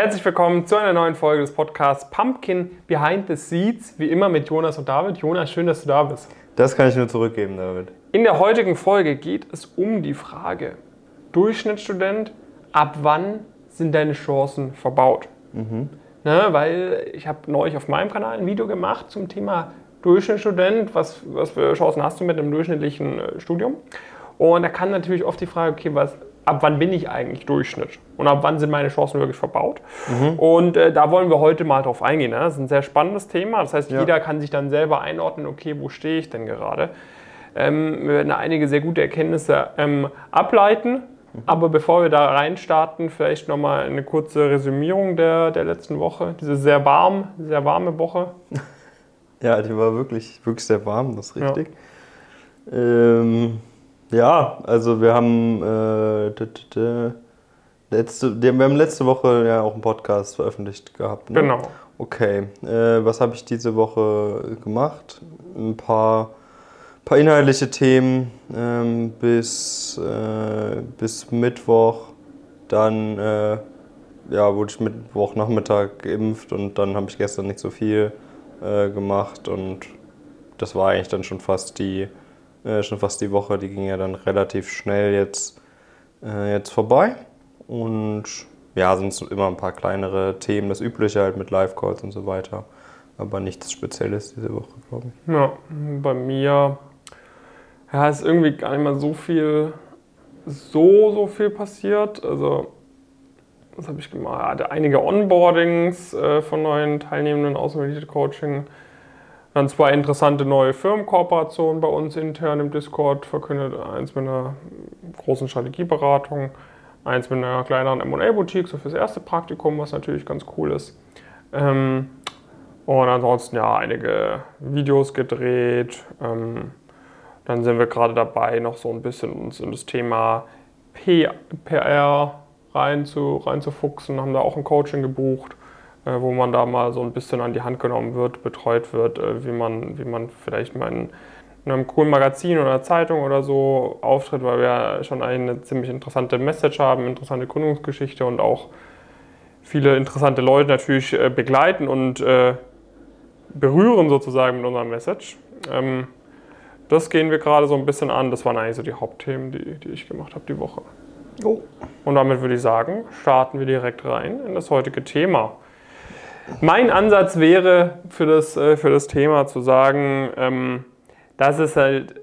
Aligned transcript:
Herzlich 0.00 0.24
willkommen 0.24 0.64
zu 0.64 0.76
einer 0.76 0.92
neuen 0.92 1.16
Folge 1.16 1.40
des 1.40 1.52
Podcasts 1.52 2.08
Pumpkin 2.08 2.70
Behind 2.86 3.26
the 3.26 3.34
Seeds. 3.34 3.98
Wie 3.98 4.06
immer 4.06 4.28
mit 4.28 4.48
Jonas 4.48 4.78
und 4.78 4.88
David. 4.88 5.16
Jonas, 5.18 5.50
schön, 5.50 5.66
dass 5.66 5.82
du 5.82 5.88
da 5.88 6.04
bist. 6.04 6.30
Das 6.54 6.76
kann 6.76 6.88
ich 6.88 6.94
nur 6.94 7.08
zurückgeben, 7.08 7.56
David. 7.56 7.88
In 8.12 8.22
der 8.22 8.38
heutigen 8.38 8.76
Folge 8.76 9.16
geht 9.16 9.52
es 9.52 9.64
um 9.64 10.04
die 10.04 10.14
Frage: 10.14 10.76
Durchschnittsstudent, 11.32 12.30
ab 12.70 12.98
wann 13.02 13.40
sind 13.70 13.92
deine 13.92 14.12
Chancen 14.12 14.72
verbaut? 14.72 15.28
Mhm. 15.52 15.88
Ne, 16.22 16.46
weil 16.50 17.10
ich 17.12 17.26
habe 17.26 17.50
neulich 17.50 17.76
auf 17.76 17.88
meinem 17.88 18.12
Kanal 18.12 18.38
ein 18.38 18.46
Video 18.46 18.68
gemacht 18.68 19.10
zum 19.10 19.26
Thema 19.26 19.72
Durchschnittsstudent. 20.02 20.94
Was, 20.94 21.22
was 21.26 21.50
für 21.50 21.72
Chancen 21.72 22.04
hast 22.04 22.20
du 22.20 22.24
mit 22.24 22.38
einem 22.38 22.52
durchschnittlichen 22.52 23.18
äh, 23.18 23.40
Studium? 23.40 23.74
Und 24.38 24.62
da 24.62 24.68
kann 24.68 24.92
natürlich 24.92 25.24
oft 25.24 25.40
die 25.40 25.46
Frage, 25.46 25.72
okay, 25.72 25.90
was, 25.92 26.16
ab 26.48 26.62
wann 26.62 26.78
bin 26.78 26.92
ich 26.92 27.08
eigentlich 27.08 27.46
Durchschnitt? 27.46 27.98
Und 28.16 28.26
ab 28.26 28.38
wann 28.42 28.58
sind 28.58 28.70
meine 28.70 28.88
Chancen 28.88 29.20
wirklich 29.20 29.36
verbaut? 29.36 29.80
Mhm. 30.08 30.38
Und 30.38 30.76
äh, 30.76 30.92
da 30.92 31.10
wollen 31.10 31.30
wir 31.30 31.38
heute 31.38 31.64
mal 31.64 31.82
drauf 31.82 32.02
eingehen. 32.02 32.30
Ne? 32.30 32.38
Das 32.38 32.54
ist 32.54 32.60
ein 32.60 32.68
sehr 32.68 32.82
spannendes 32.82 33.28
Thema. 33.28 33.60
Das 33.60 33.74
heißt, 33.74 33.90
ja. 33.90 34.00
jeder 34.00 34.18
kann 34.18 34.40
sich 34.40 34.50
dann 34.50 34.70
selber 34.70 35.00
einordnen, 35.00 35.46
okay, 35.46 35.76
wo 35.78 35.88
stehe 35.88 36.18
ich 36.18 36.30
denn 36.30 36.46
gerade? 36.46 36.90
Ähm, 37.54 37.98
wir 38.02 38.14
werden 38.14 38.32
einige 38.32 38.66
sehr 38.66 38.80
gute 38.80 39.02
Erkenntnisse 39.02 39.68
ähm, 39.76 40.08
ableiten. 40.30 41.02
Mhm. 41.32 41.42
Aber 41.46 41.68
bevor 41.68 42.02
wir 42.02 42.08
da 42.08 42.26
reinstarten, 42.34 43.10
vielleicht 43.10 43.48
nochmal 43.48 43.84
eine 43.84 44.02
kurze 44.02 44.50
Resümierung 44.50 45.16
der, 45.16 45.50
der 45.50 45.64
letzten 45.64 45.98
Woche. 45.98 46.34
Diese 46.40 46.56
sehr 46.56 46.84
warm, 46.84 47.28
sehr 47.38 47.64
warme 47.64 47.98
Woche. 47.98 48.32
Ja, 49.40 49.62
die 49.62 49.76
war 49.76 49.94
wirklich, 49.94 50.44
wirklich 50.44 50.66
sehr 50.66 50.84
warm, 50.84 51.14
das 51.14 51.26
ist 51.30 51.36
richtig. 51.36 51.68
Ja. 52.72 52.76
Ähm, 52.76 53.60
ja, 54.10 54.58
also 54.64 55.00
wir 55.00 55.14
haben, 55.14 55.62
äh, 55.62 56.28
letzte, 57.90 58.42
wir 58.42 58.52
haben 58.52 58.76
letzte 58.76 59.06
Woche 59.06 59.44
ja 59.46 59.62
auch 59.62 59.72
einen 59.72 59.82
Podcast 59.82 60.36
veröffentlicht 60.36 60.94
gehabt. 60.94 61.30
Ne? 61.30 61.40
Genau. 61.42 61.62
Okay, 61.98 62.46
äh, 62.62 63.04
was 63.04 63.20
habe 63.20 63.34
ich 63.34 63.44
diese 63.44 63.74
Woche 63.74 64.56
gemacht? 64.62 65.20
Ein 65.56 65.76
paar, 65.76 66.30
paar 67.04 67.18
inhaltliche 67.18 67.70
Themen 67.70 68.30
ähm, 68.54 69.10
bis, 69.10 69.98
äh, 69.98 70.80
bis 70.96 71.30
Mittwoch. 71.30 72.08
Dann 72.68 73.18
äh, 73.18 73.58
ja, 74.30 74.54
wurde 74.54 74.70
ich 74.70 74.80
Mittwochnachmittag 74.80 75.98
geimpft 76.02 76.52
und 76.52 76.78
dann 76.78 76.94
habe 76.94 77.06
ich 77.08 77.18
gestern 77.18 77.46
nicht 77.46 77.58
so 77.58 77.70
viel 77.70 78.12
gemacht 78.60 79.46
und 79.46 79.86
das 80.58 80.74
war 80.74 80.90
eigentlich 80.90 81.06
dann 81.06 81.22
schon 81.22 81.38
fast 81.38 81.78
die 81.78 82.08
äh, 82.64 82.82
schon 82.82 82.98
fast 82.98 83.20
die 83.20 83.30
Woche, 83.30 83.58
die 83.58 83.68
ging 83.68 83.84
ja 83.84 83.96
dann 83.96 84.14
relativ 84.14 84.70
schnell 84.70 85.14
jetzt, 85.14 85.60
äh, 86.22 86.52
jetzt 86.52 86.70
vorbei. 86.70 87.16
Und 87.66 88.24
ja, 88.74 88.96
sind 88.96 89.20
immer 89.30 89.48
ein 89.48 89.56
paar 89.56 89.72
kleinere 89.72 90.38
Themen, 90.38 90.68
das 90.68 90.80
Übliche 90.80 91.20
halt 91.20 91.36
mit 91.36 91.50
Live-Calls 91.50 92.02
und 92.02 92.12
so 92.12 92.26
weiter. 92.26 92.64
Aber 93.18 93.40
nichts 93.40 93.72
Spezielles 93.72 94.34
diese 94.34 94.54
Woche, 94.54 94.68
glaube 94.88 95.08
ich. 95.08 95.32
Ja, 95.32 95.52
bei 96.00 96.14
mir 96.14 96.78
ja, 97.92 98.08
ist 98.08 98.24
irgendwie 98.24 98.52
gar 98.52 98.70
nicht 98.72 98.84
mal 98.84 98.94
so 98.94 99.12
viel, 99.12 99.72
so, 100.46 101.12
so 101.12 101.26
viel 101.26 101.50
passiert. 101.50 102.24
Also, 102.24 102.72
was 103.76 103.88
habe 103.88 103.98
ich 104.00 104.10
gemacht? 104.10 104.40
Ich 104.42 104.48
hatte 104.50 104.70
einige 104.70 105.02
Onboardings 105.02 106.14
äh, 106.14 106.42
von 106.42 106.62
neuen 106.62 107.00
Teilnehmenden 107.00 107.56
aus 107.56 107.72
dem 107.72 107.82
Elite 107.82 108.06
Coaching. 108.06 108.64
Dann 109.58 109.68
zwei 109.68 109.90
interessante 109.90 110.44
neue 110.44 110.72
Firmenkooperationen 110.72 111.80
bei 111.80 111.88
uns 111.88 112.14
intern 112.16 112.60
im 112.60 112.70
Discord 112.70 113.26
verkündet. 113.26 113.74
Eins 113.76 114.14
mit 114.14 114.28
einer 114.28 114.54
großen 115.16 115.48
Strategieberatung, 115.48 116.50
eins 117.02 117.28
mit 117.28 117.38
einer 117.38 117.64
kleineren 117.64 118.00
M&A-Boutique, 118.00 118.68
so 118.68 118.78
fürs 118.78 118.94
erste 118.94 119.18
Praktikum, 119.18 119.76
was 119.78 119.90
natürlich 119.90 120.24
ganz 120.24 120.46
cool 120.56 120.70
ist. 120.70 120.96
Ähm, 121.52 122.08
und 122.86 123.08
ansonsten 123.08 123.56
ja 123.56 123.78
einige 123.78 124.44
Videos 124.60 125.12
gedreht. 125.12 126.04
Ähm, 126.22 126.70
dann 127.44 127.64
sind 127.64 127.80
wir 127.80 127.86
gerade 127.86 128.14
dabei, 128.14 128.60
noch 128.60 128.76
so 128.76 128.92
ein 128.92 129.02
bisschen 129.02 129.32
uns 129.32 129.58
in 129.58 129.72
das 129.72 129.86
Thema 129.86 130.44
PR 130.94 132.34
rein 132.72 133.06
zu, 133.06 133.38
reinzufuchsen, 133.38 134.20
haben 134.20 134.34
da 134.34 134.38
auch 134.38 134.56
ein 134.56 134.62
Coaching 134.62 135.02
gebucht. 135.02 135.56
Äh, 136.08 136.22
wo 136.22 136.32
man 136.32 136.52
da 136.52 136.64
mal 136.64 136.92
so 136.92 137.02
ein 137.02 137.12
bisschen 137.12 137.40
an 137.40 137.52
die 137.52 137.60
Hand 137.60 137.80
genommen 137.80 138.14
wird, 138.14 138.42
betreut 138.42 138.92
wird, 138.92 139.18
äh, 139.18 139.44
wie 139.44 139.52
man, 139.52 139.98
wie 139.98 140.04
man 140.04 140.30
vielleicht 140.30 140.74
mal 140.74 140.90
in, 140.90 141.10
einem 141.66 141.86
coolen 141.86 142.08
Magazin 142.08 142.58
oder 142.58 142.82
Zeitung 142.82 143.22
oder 143.22 143.42
so 143.42 143.98
auftritt, 144.00 144.42
weil 144.42 144.58
wir 144.58 145.04
schon 145.04 145.22
eine 145.22 145.60
ziemlich 145.60 145.90
interessante 145.90 146.38
Message 146.38 146.78
haben, 146.78 147.06
interessante 147.06 147.46
Gründungsgeschichte 147.46 148.24
und 148.24 148.40
auch 148.40 148.68
viele 149.60 149.94
interessante 149.98 150.40
Leute 150.40 150.70
natürlich 150.70 151.12
äh, 151.12 151.28
begleiten 151.28 151.86
und 151.88 152.24
berühren 153.52 154.08
sozusagen 154.08 154.58
mit 154.58 154.66
unserer 154.66 154.84
Message. 154.84 155.36
Ähm, 155.70 156.06
das 156.88 157.10
gehen 157.10 157.30
wir 157.30 157.38
gerade 157.38 157.66
so 157.66 157.74
ein 157.74 157.84
bisschen 157.84 158.10
an. 158.10 158.30
Das 158.30 158.46
waren 158.46 158.56
eigentlich 158.56 158.76
so 158.76 158.82
die 158.82 158.94
Hauptthemen, 158.94 159.52
die, 159.52 159.74
die 159.74 159.90
ich 159.90 160.08
gemacht 160.08 160.34
habe 160.34 160.44
die 160.48 160.58
Woche. 160.58 160.82
Oh. 161.44 161.60
Und 162.06 162.14
damit 162.14 162.40
würde 162.40 162.54
ich 162.54 162.62
sagen, 162.62 163.04
starten 163.20 163.58
wir 163.58 163.66
direkt 163.66 164.06
rein 164.06 164.40
in 164.46 164.54
das 164.54 164.70
heutige 164.70 165.04
Thema. 165.04 165.56
Mein 166.60 166.90
Ansatz 166.90 167.38
wäre 167.38 167.98
für 168.08 168.26
das, 168.26 168.56
äh, 168.56 168.76
für 168.76 168.90
das 168.90 169.06
Thema 169.06 169.46
zu 169.46 169.60
sagen, 169.60 170.30
ähm, 170.36 170.84
dass, 171.36 171.58
es 171.58 171.76
halt, 171.76 172.20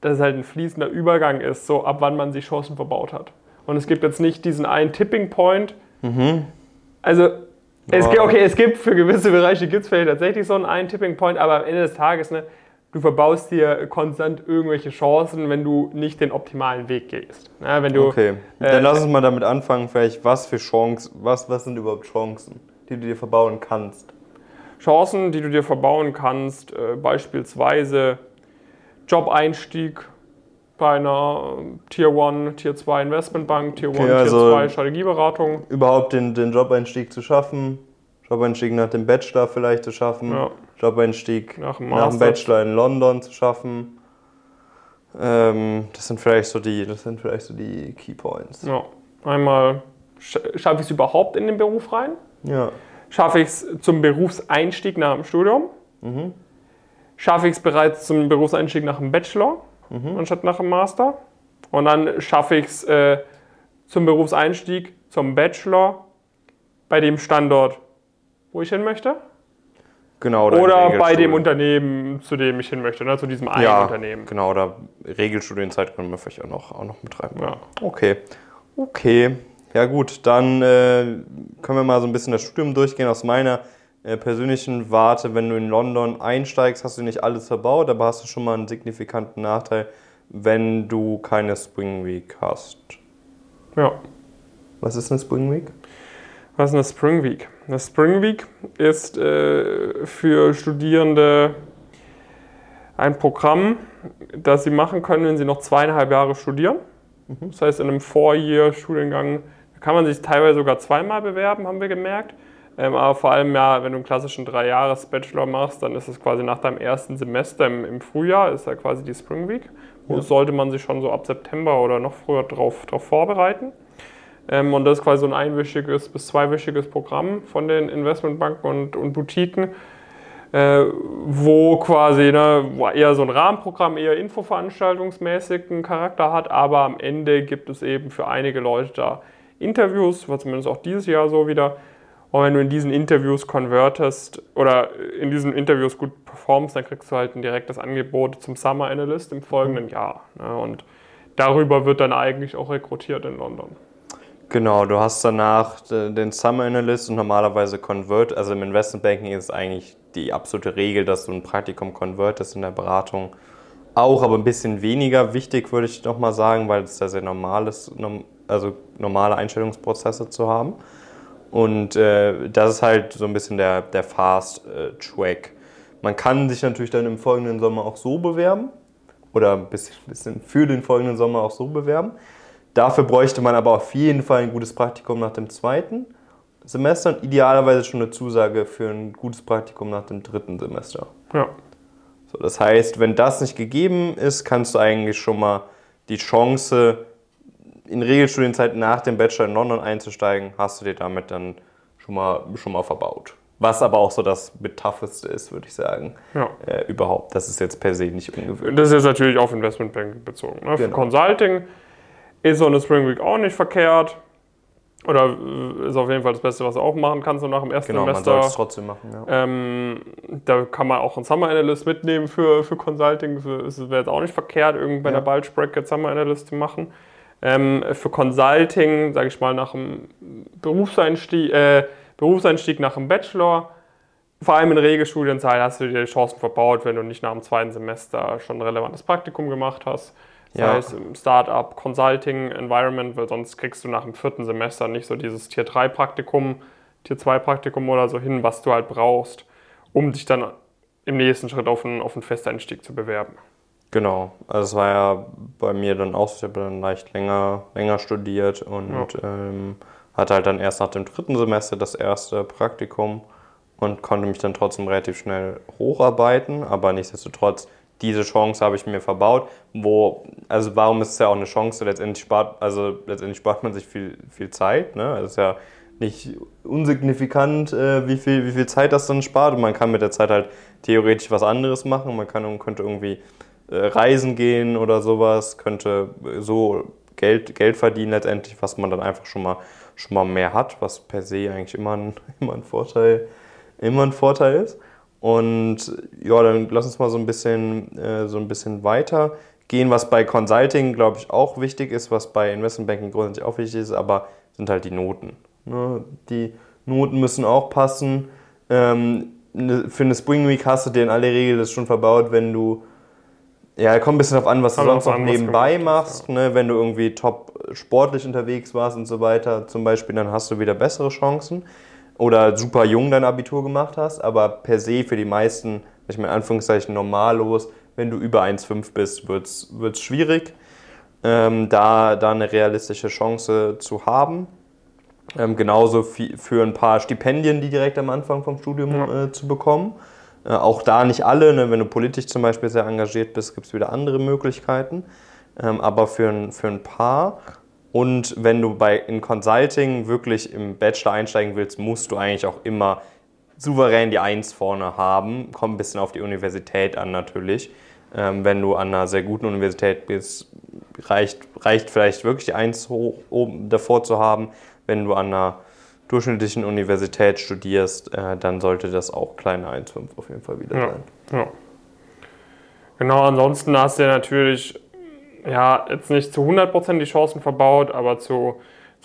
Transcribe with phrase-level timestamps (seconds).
[0.00, 3.32] dass es halt ein fließender Übergang ist, so ab wann man sich Chancen verbaut hat.
[3.66, 5.74] Und es gibt jetzt nicht diesen einen Tipping Point.
[6.02, 6.44] Mhm.
[7.02, 7.30] Also
[7.90, 10.88] es, gibt, okay, es gibt für gewisse Bereiche gibt es vielleicht tatsächlich so einen, einen
[10.88, 12.44] Tipping Point, aber am Ende des Tages, ne,
[12.92, 17.50] du verbaust dir konstant irgendwelche Chancen, wenn du nicht den optimalen Weg gehst.
[17.60, 21.12] Ja, wenn du, okay, dann äh, lass uns mal damit anfangen, vielleicht was für Chancen,
[21.22, 22.60] was, was sind überhaupt Chancen?
[22.88, 24.12] Die du dir verbauen kannst?
[24.78, 28.18] Chancen, die du dir verbauen kannst, äh, beispielsweise
[29.08, 30.06] Job-Einstieg
[30.78, 31.56] bei einer
[31.88, 35.66] Tier 1, Tier 2 Investmentbank, Tier 1, okay, also Tier 2 Strategieberatung.
[35.68, 37.78] Überhaupt den, den Job-Einstieg zu schaffen,
[38.28, 40.50] Job-Einstieg nach dem Bachelor vielleicht zu schaffen, ja.
[40.78, 43.98] Job-Einstieg nach, nach, dem Bachelor in London zu schaffen.
[45.18, 48.62] Ähm, das sind vielleicht so die, das sind vielleicht so die Key Points.
[48.62, 48.84] Ja.
[49.24, 49.82] Einmal
[50.18, 52.12] schaffe ich es überhaupt in den Beruf rein?
[52.46, 52.72] Ja.
[53.10, 55.70] Schaffe ich es zum Berufseinstieg nach dem Studium?
[56.00, 56.34] Mhm.
[57.16, 60.18] Schaffe ich es bereits zum Berufseinstieg nach dem Bachelor mhm.
[60.18, 61.18] anstatt nach dem Master?
[61.70, 63.18] Und dann schaffe ich es äh,
[63.86, 66.06] zum Berufseinstieg, zum Bachelor
[66.88, 67.78] bei dem Standort,
[68.52, 69.16] wo ich hin möchte?
[70.20, 70.46] Genau.
[70.46, 73.18] Oder, oder bei dem Unternehmen, zu dem ich hin möchte, ne?
[73.18, 74.24] zu diesem einen ja, Unternehmen.
[74.24, 77.40] Genau, oder Regelstudienzeit können wir vielleicht auch noch, auch noch betreiben.
[77.40, 77.56] Ja.
[77.82, 78.16] Okay.
[78.76, 79.36] Okay.
[79.76, 81.04] Ja gut, dann äh,
[81.60, 83.08] können wir mal so ein bisschen das Studium durchgehen.
[83.08, 83.60] Aus meiner
[84.04, 88.22] äh, persönlichen Warte, wenn du in London einsteigst, hast du nicht alles verbaut, aber hast
[88.22, 89.86] du schon mal einen signifikanten Nachteil,
[90.30, 92.78] wenn du keine Spring Week hast.
[93.76, 93.92] Ja.
[94.80, 95.66] Was ist eine Spring Week?
[96.56, 97.46] Was ist eine Spring Week?
[97.68, 98.46] Eine Spring Week
[98.78, 101.54] ist äh, für Studierende
[102.96, 103.76] ein Programm,
[104.34, 106.76] das sie machen können, wenn sie noch zweieinhalb Jahre studieren.
[107.28, 107.50] Mhm.
[107.50, 109.42] Das heißt, in einem Four-Year-Studiengang
[109.80, 112.34] kann man sich teilweise sogar zweimal bewerben, haben wir gemerkt.
[112.78, 116.42] Ähm, aber vor allem, ja, wenn du einen klassischen Drei-Jahres-Bachelor machst, dann ist es quasi
[116.42, 119.62] nach deinem ersten Semester im, im Frühjahr, ist ja quasi die Spring Week.
[120.08, 120.20] Wo ja.
[120.20, 123.72] sollte man sich schon so ab September oder noch früher darauf drauf vorbereiten.
[124.48, 128.96] Ähm, und das ist quasi so ein einwöchiges bis zweiwöchiges Programm von den Investmentbanken und,
[128.96, 129.70] und Boutiquen,
[130.52, 130.84] äh,
[131.24, 137.44] wo quasi ne, wo eher so ein Rahmenprogramm, eher infoveranstaltungsmäßigen Charakter hat, aber am Ende
[137.44, 139.22] gibt es eben für einige Leute da
[139.58, 141.76] Interviews, war zumindest auch dieses Jahr so wieder.
[142.30, 147.10] Und wenn du in diesen Interviews konvertest oder in diesen Interviews gut performst, dann kriegst
[147.10, 150.24] du halt ein direktes Angebot zum Summer Analyst im folgenden Jahr.
[150.38, 150.56] Ne?
[150.56, 150.84] Und
[151.36, 153.76] darüber wird dann eigentlich auch rekrutiert in London.
[154.48, 158.36] Genau, du hast danach den Summer Analyst und normalerweise Convert.
[158.36, 162.62] Also im Investment Banking ist eigentlich die absolute Regel, dass du ein Praktikum convertest in
[162.62, 163.34] der Beratung.
[163.94, 167.22] Auch, aber ein bisschen weniger wichtig, würde ich noch mal sagen, weil es da sehr
[167.22, 167.92] normal ist,
[168.48, 170.74] also normale Einstellungsprozesse zu haben.
[171.50, 175.52] Und äh, das ist halt so ein bisschen der, der Fast-Track.
[176.02, 178.70] Man kann sich natürlich dann im folgenden Sommer auch so bewerben
[179.32, 182.12] oder ein bisschen, bisschen für den folgenden Sommer auch so bewerben.
[182.74, 186.06] Dafür bräuchte man aber auf jeden Fall ein gutes Praktikum nach dem zweiten
[186.64, 191.06] Semester und idealerweise schon eine Zusage für ein gutes Praktikum nach dem dritten Semester.
[191.32, 191.48] Ja.
[192.30, 195.62] So, das heißt, wenn das nicht gegeben ist, kannst du eigentlich schon mal
[196.08, 197.06] die Chance,
[197.88, 201.56] in Regelstudienzeit nach dem Bachelor in London einzusteigen, hast du dir damit dann
[201.98, 203.34] schon mal, schon mal verbaut.
[203.58, 206.14] Was aber auch so das tougheste ist, würde ich sagen.
[206.34, 206.50] Ja.
[206.66, 207.34] Äh, überhaupt.
[207.34, 208.76] Das ist jetzt per se nicht ungewöhnlich.
[208.76, 210.60] Das ist jetzt natürlich auf Investmentbanking bezogen.
[210.66, 210.76] Ne?
[210.76, 210.94] Für Genau.
[210.96, 211.62] Consulting
[212.42, 214.16] ist so eine Spring Week auch nicht verkehrt.
[215.06, 217.62] Oder äh, ist auf jeden Fall das Beste, was du auch machen kannst, so nach
[217.62, 218.32] dem ersten Genau, man Semester.
[218.32, 219.10] sollte es trotzdem machen.
[219.12, 219.24] Ja.
[219.44, 220.00] Ähm,
[220.44, 223.36] da kann man auch einen Summer Analyst mitnehmen für, für Consulting.
[223.36, 225.20] Das wäre jetzt auch nicht verkehrt, irgendwie bei Ja.
[225.20, 226.92] der Bulge Bracket Summer Analyst zu machen.
[227.42, 230.08] Ähm, für Consulting, sage ich mal, nach dem
[230.60, 231.84] Berufseinstieg, äh,
[232.16, 233.70] Berufseinstieg nach dem Bachelor,
[234.42, 237.42] vor allem in Regelstudienzeit hast du dir die Chancen verbaut, wenn du nicht nach dem
[237.42, 240.14] zweiten Semester schon ein relevantes Praktikum gemacht hast.
[240.52, 240.72] Das Ja.
[240.72, 245.16] heißt, im Startup, Consulting, Environment, weil sonst kriegst du nach dem vierten Semester nicht so
[245.16, 246.56] dieses Tier 3 Praktikum,
[247.04, 249.46] Tier 2 Praktikum oder so hin, was du halt brauchst,
[249.92, 250.52] um dich dann
[251.04, 253.34] im nächsten Schritt auf einen, auf einen Festeinstieg zu bewerben.
[253.90, 255.26] Genau, also es war ja
[255.58, 259.76] bei mir dann auch, so, ich habe dann leicht länger, länger studiert und ähm,
[260.12, 263.22] hatte halt dann erst nach dem dritten Semester das erste Praktikum
[263.78, 267.68] und konnte mich dann trotzdem relativ schnell hocharbeiten, aber nichtsdestotrotz,
[268.02, 271.84] diese Chance habe ich mir verbaut, wo, also warum ist es ja auch eine Chance,
[271.84, 275.14] letztendlich spart, also letztendlich spart man sich viel, viel Zeit, ne?
[275.14, 275.56] Also es ist ja
[275.98, 279.54] nicht unsignifikant, äh, wie, viel, wie viel Zeit das dann spart.
[279.54, 280.50] Und man kann mit der Zeit halt
[280.82, 283.18] theoretisch was anderes machen, man kann, könnte irgendwie
[283.68, 289.42] reisen gehen oder sowas, könnte so Geld, Geld verdienen letztendlich, was man dann einfach schon
[289.42, 289.56] mal,
[289.94, 293.28] schon mal mehr hat, was per se eigentlich immer ein, immer ein, Vorteil,
[293.78, 294.78] immer ein Vorteil ist.
[295.20, 299.32] Und ja, dann lass uns mal so ein bisschen, äh, so ein bisschen weiter
[299.68, 303.80] gehen, was bei Consulting, glaube ich, auch wichtig ist, was bei Investmentbanking grundsätzlich auch wichtig
[303.80, 305.36] ist, aber sind halt die Noten.
[305.64, 306.04] Ne?
[306.30, 306.52] Die
[306.84, 308.28] Noten müssen auch passen.
[308.70, 312.30] Ähm, ne- für eine Spring Week hast du dir in aller Regel das schon verbaut,
[312.30, 312.84] wenn du
[313.76, 316.30] ja, kommt ein bisschen darauf an, was du sonst noch nebenbei machst.
[316.30, 316.54] Ne?
[316.54, 320.58] Wenn du irgendwie top sportlich unterwegs warst und so weiter, zum Beispiel, dann hast du
[320.58, 321.64] wieder bessere Chancen.
[322.16, 324.20] Oder super jung dein Abitur gemacht hast.
[324.24, 328.92] Aber per se für die meisten, ich meine in Anführungszeichen normallos, wenn du über 1,5
[328.94, 330.54] bist, wird es schwierig,
[331.22, 334.46] ähm, da, da eine realistische Chance zu haben.
[335.38, 339.94] Ähm, genauso für ein paar Stipendien, die direkt am Anfang vom Studium äh, zu bekommen.
[340.46, 341.70] Äh, auch da nicht alle, ne?
[341.70, 345.04] wenn du politisch zum Beispiel sehr engagiert bist, gibt es wieder andere Möglichkeiten.
[345.60, 347.40] Ähm, aber für ein, für ein paar.
[347.92, 352.60] Und wenn du bei, in Consulting wirklich im Bachelor einsteigen willst, musst du eigentlich auch
[352.64, 353.02] immer
[353.56, 355.50] souverän die Eins vorne haben.
[355.52, 357.70] Kommt ein bisschen auf die Universität an natürlich.
[358.14, 360.50] Ähm, wenn du an einer sehr guten Universität bist,
[361.00, 364.50] reicht, reicht vielleicht wirklich die Eins hoch oben davor zu haben.
[364.86, 365.60] Wenn du an einer
[366.08, 370.88] durchschnittlichen Universität studierst, äh, dann sollte das auch kleine 1,5 auf jeden Fall wieder Ja.
[370.88, 371.02] sein.
[371.32, 371.46] Ja.
[372.98, 374.80] Genau, ansonsten hast du ja natürlich,
[375.46, 378.56] ja, jetzt nicht zu 100% die Chancen verbaut, aber zu,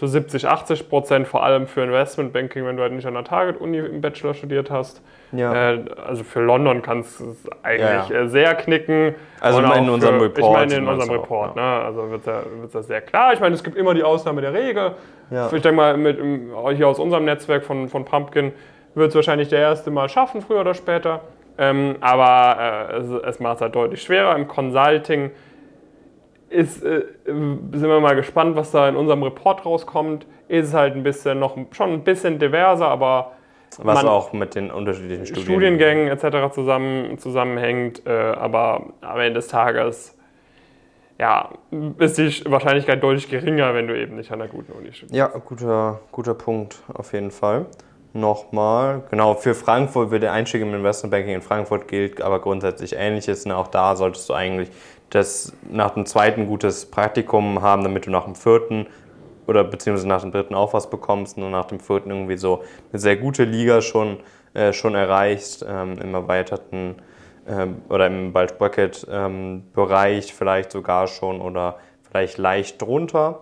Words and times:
zu 0.01 0.07
70, 0.07 0.47
80%, 0.47 1.25
vor 1.25 1.43
allem 1.43 1.67
für 1.67 1.83
Investmentbanking, 1.83 2.65
wenn 2.65 2.75
du 2.75 2.81
halt 2.81 2.91
nicht 2.91 3.05
an 3.05 3.13
der 3.13 3.23
Target-Uni 3.23 3.77
im 3.77 4.01
Bachelor 4.01 4.33
studiert 4.33 4.71
hast. 4.71 4.99
Ja. 5.31 5.73
Äh, 5.73 5.85
also 6.03 6.23
für 6.23 6.39
London 6.39 6.81
kannst 6.81 7.19
du 7.19 7.29
es 7.29 7.47
eigentlich 7.61 8.09
Ja, 8.09 8.21
äh, 8.21 8.27
sehr 8.27 8.55
knicken. 8.55 9.13
Also 9.39 9.59
in 9.59 9.65
auch 9.65 9.77
unserem 9.77 10.17
für, 10.17 10.25
Report 10.25 10.39
Ich 10.39 10.51
meine 10.51 10.73
in 10.73 10.87
unserem 10.87 11.01
es 11.01 11.19
auch, 11.19 11.21
Report, 11.21 11.55
ne? 11.55 11.61
also 11.61 12.09
wird 12.09 12.25
ja, 12.25 12.41
wird's 12.59 12.73
ja 12.73 12.81
sehr 12.81 13.01
klar. 13.01 13.33
Ich 13.33 13.39
meine, 13.41 13.53
es 13.53 13.63
gibt 13.63 13.77
immer 13.77 13.93
die 13.93 14.01
Ausnahme 14.01 14.41
der 14.41 14.55
Regel. 14.55 14.93
Ja. 15.29 15.45
Ich 15.53 15.61
denke 15.61 15.73
mal, 15.73 15.95
mit, 15.95 16.17
hier 16.75 16.87
aus 16.87 16.97
unserem 16.97 17.25
Netzwerk 17.25 17.63
von, 17.63 17.87
von 17.87 18.03
Pumpkin 18.03 18.53
wird 18.95 19.09
es 19.09 19.15
wahrscheinlich 19.15 19.49
der 19.49 19.59
erste 19.59 19.91
mal 19.91 20.09
schaffen, 20.09 20.41
früher 20.41 20.61
oder 20.61 20.73
später. 20.73 21.21
Ähm, 21.59 21.97
aber 22.01 22.89
äh, 22.89 22.97
es, 22.97 23.35
es 23.35 23.39
macht 23.39 23.57
es 23.57 23.61
halt 23.61 23.75
deutlich 23.75 24.01
schwerer. 24.01 24.35
Im 24.35 24.47
Consulting 24.47 25.29
ist, 26.51 26.83
äh, 26.83 27.05
sind 27.25 27.83
wir 27.83 27.99
mal 27.99 28.15
gespannt, 28.15 28.55
was 28.55 28.71
da 28.71 28.87
in 28.89 28.95
unserem 28.95 29.23
Report 29.23 29.65
rauskommt. 29.65 30.27
Ist 30.47 30.67
es 30.67 30.73
halt 30.73 30.95
ein 30.95 31.03
bisschen 31.03 31.39
noch 31.39 31.57
schon 31.71 31.91
ein 31.91 32.03
bisschen 32.03 32.39
diverser, 32.39 32.87
aber 32.87 33.31
Was 33.77 34.03
auch 34.03 34.33
mit 34.33 34.55
den 34.55 34.69
unterschiedlichen 34.69 35.25
Studien 35.25 35.45
Studiengängen 35.45 36.07
etc. 36.09 36.53
Zusammen, 36.53 37.17
zusammenhängt. 37.17 38.05
Äh, 38.05 38.11
aber 38.11 38.87
am 39.01 39.19
Ende 39.19 39.35
des 39.35 39.47
Tages, 39.47 40.17
ja, 41.17 41.49
ist 41.99 42.17
die 42.17 42.51
Wahrscheinlichkeit 42.51 43.01
deutlich 43.01 43.29
geringer, 43.29 43.73
wenn 43.73 43.87
du 43.87 43.97
eben 43.97 44.15
nicht 44.17 44.31
an 44.31 44.41
einer 44.41 44.51
guten 44.51 44.73
Uni 44.73 44.91
studierst. 44.91 45.15
Ja, 45.15 45.27
guter, 45.27 46.01
guter 46.11 46.33
Punkt 46.33 46.83
auf 46.93 47.13
jeden 47.13 47.31
Fall. 47.31 47.67
Nochmal, 48.13 49.03
genau, 49.09 49.35
für 49.35 49.55
Frankfurt 49.55 50.11
wird 50.11 50.23
der 50.23 50.33
Einstieg 50.33 50.61
im 50.61 50.73
Investmentbanking 50.73 51.35
in 51.35 51.41
Frankfurt 51.41 51.87
gilt 51.87 52.21
aber 52.21 52.41
grundsätzlich 52.41 52.93
ähnliches. 52.97 53.45
Und 53.45 53.53
auch 53.53 53.67
da 53.67 53.95
solltest 53.95 54.27
du 54.27 54.33
eigentlich 54.33 54.69
das 55.11 55.53
nach 55.69 55.91
dem 55.91 56.05
zweiten 56.05 56.47
gutes 56.47 56.89
Praktikum 56.89 57.61
haben, 57.61 57.83
damit 57.83 58.07
du 58.07 58.11
nach 58.11 58.25
dem 58.25 58.35
vierten 58.35 58.87
oder 59.45 59.63
beziehungsweise 59.63 60.07
nach 60.07 60.21
dem 60.21 60.31
dritten 60.31 60.55
auch 60.55 60.73
was 60.73 60.89
bekommst 60.89 61.37
und 61.37 61.51
nach 61.51 61.65
dem 61.65 61.79
vierten 61.79 62.09
irgendwie 62.09 62.37
so 62.37 62.63
eine 62.91 62.99
sehr 62.99 63.17
gute 63.17 63.43
Liga 63.43 63.81
schon, 63.81 64.17
äh, 64.53 64.73
schon 64.73 64.95
erreichst, 64.95 65.65
ähm, 65.67 65.97
im 65.99 66.13
erweiterten 66.13 66.95
ähm, 67.47 67.81
oder 67.89 68.07
im 68.07 68.31
Bracket 68.33 69.05
ähm, 69.11 69.63
vielleicht 69.73 70.71
sogar 70.71 71.07
schon 71.07 71.41
oder 71.41 71.77
vielleicht 72.09 72.37
leicht 72.37 72.81
drunter 72.81 73.41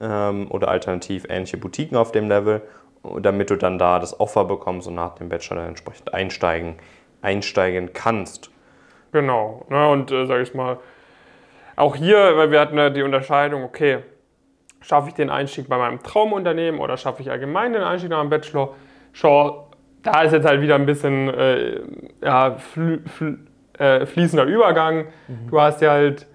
ähm, 0.00 0.50
oder 0.50 0.68
alternativ 0.68 1.26
ähnliche 1.28 1.58
Boutiquen 1.58 1.96
auf 1.96 2.12
dem 2.12 2.28
Level, 2.28 2.62
damit 3.20 3.50
du 3.50 3.56
dann 3.56 3.78
da 3.78 3.98
das 3.98 4.18
Offer 4.18 4.44
bekommst 4.46 4.88
und 4.88 4.94
nach 4.94 5.16
dem 5.16 5.28
Bachelor 5.28 5.66
entsprechend 5.66 6.14
einsteigen, 6.14 6.76
einsteigen 7.20 7.92
kannst. 7.92 8.50
Genau, 9.12 9.66
ne, 9.68 9.88
und 9.88 10.10
äh, 10.12 10.26
sage 10.26 10.42
ich 10.42 10.54
mal, 10.54 10.78
auch 11.80 11.96
hier, 11.96 12.36
weil 12.36 12.50
wir 12.50 12.60
hatten 12.60 12.76
ja 12.76 12.90
die 12.90 13.02
Unterscheidung, 13.02 13.64
okay, 13.64 13.98
schaffe 14.80 15.08
ich 15.08 15.14
den 15.14 15.30
Einstieg 15.30 15.68
bei 15.68 15.78
meinem 15.78 16.02
Traumunternehmen 16.02 16.80
oder 16.80 16.96
schaffe 16.96 17.22
ich 17.22 17.30
allgemein 17.30 17.72
den 17.72 17.82
Einstieg 17.82 18.10
nach 18.10 18.20
dem 18.20 18.30
Bachelor? 18.30 18.74
Schau, 19.12 19.68
da 20.02 20.22
ist 20.22 20.32
jetzt 20.32 20.46
halt 20.46 20.60
wieder 20.62 20.74
ein 20.76 20.86
bisschen 20.86 21.28
äh, 21.28 21.80
ja, 22.22 22.56
flü, 22.56 23.00
flü, 23.06 23.38
äh, 23.78 24.06
fließender 24.06 24.44
Übergang. 24.44 25.06
Mhm. 25.28 25.50
Du 25.50 25.60
hast 25.60 25.80
ja 25.82 25.90
halt 25.90 26.26